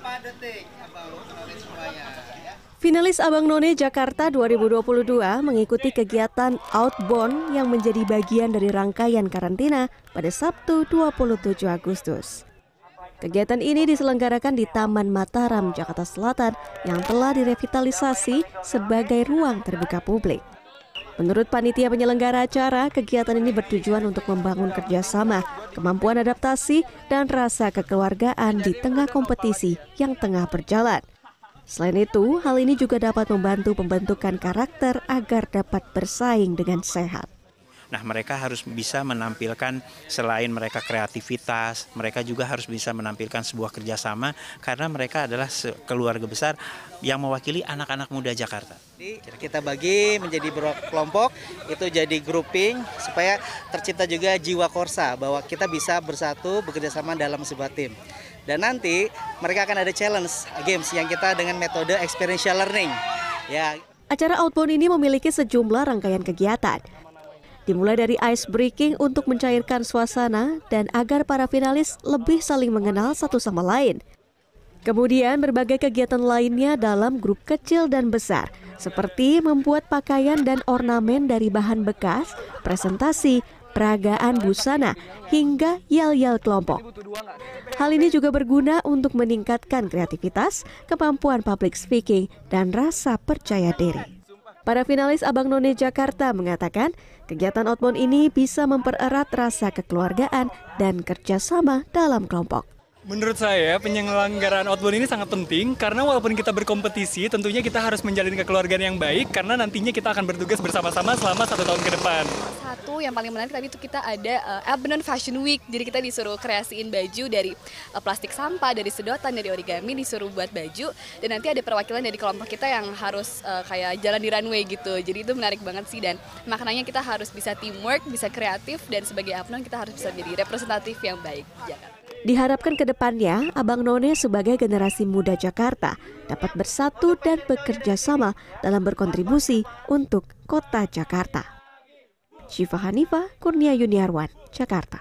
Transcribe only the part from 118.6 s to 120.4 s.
dari sedotan, dari origami disuruh